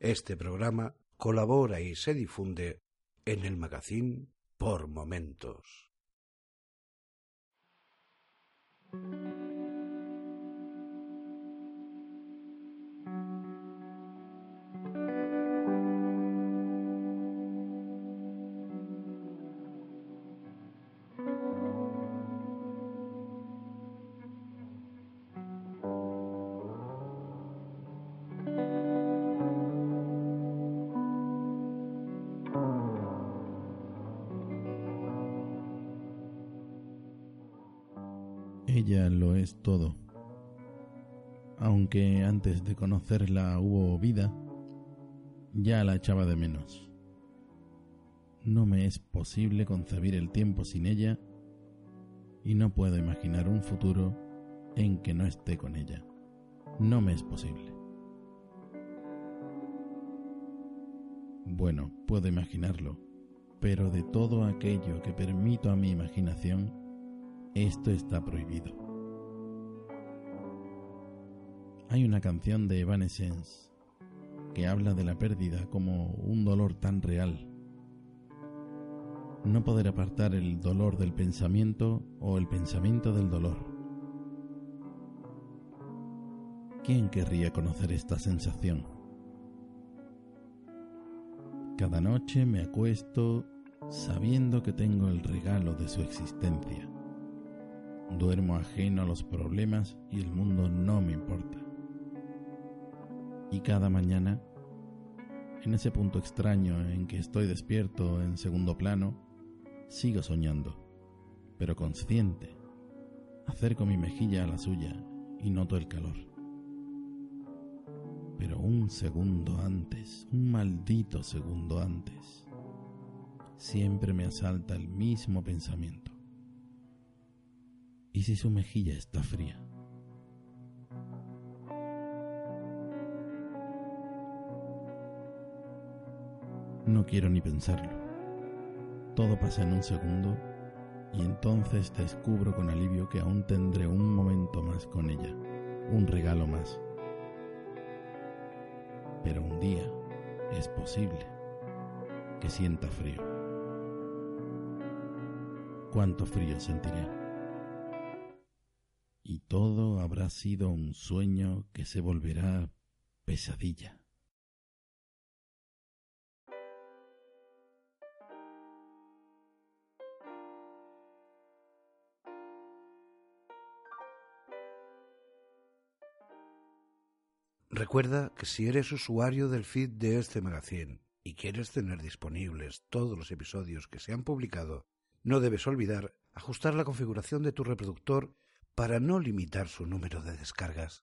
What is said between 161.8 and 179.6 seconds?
se volverá pesadilla. Recuerda que si eres usuario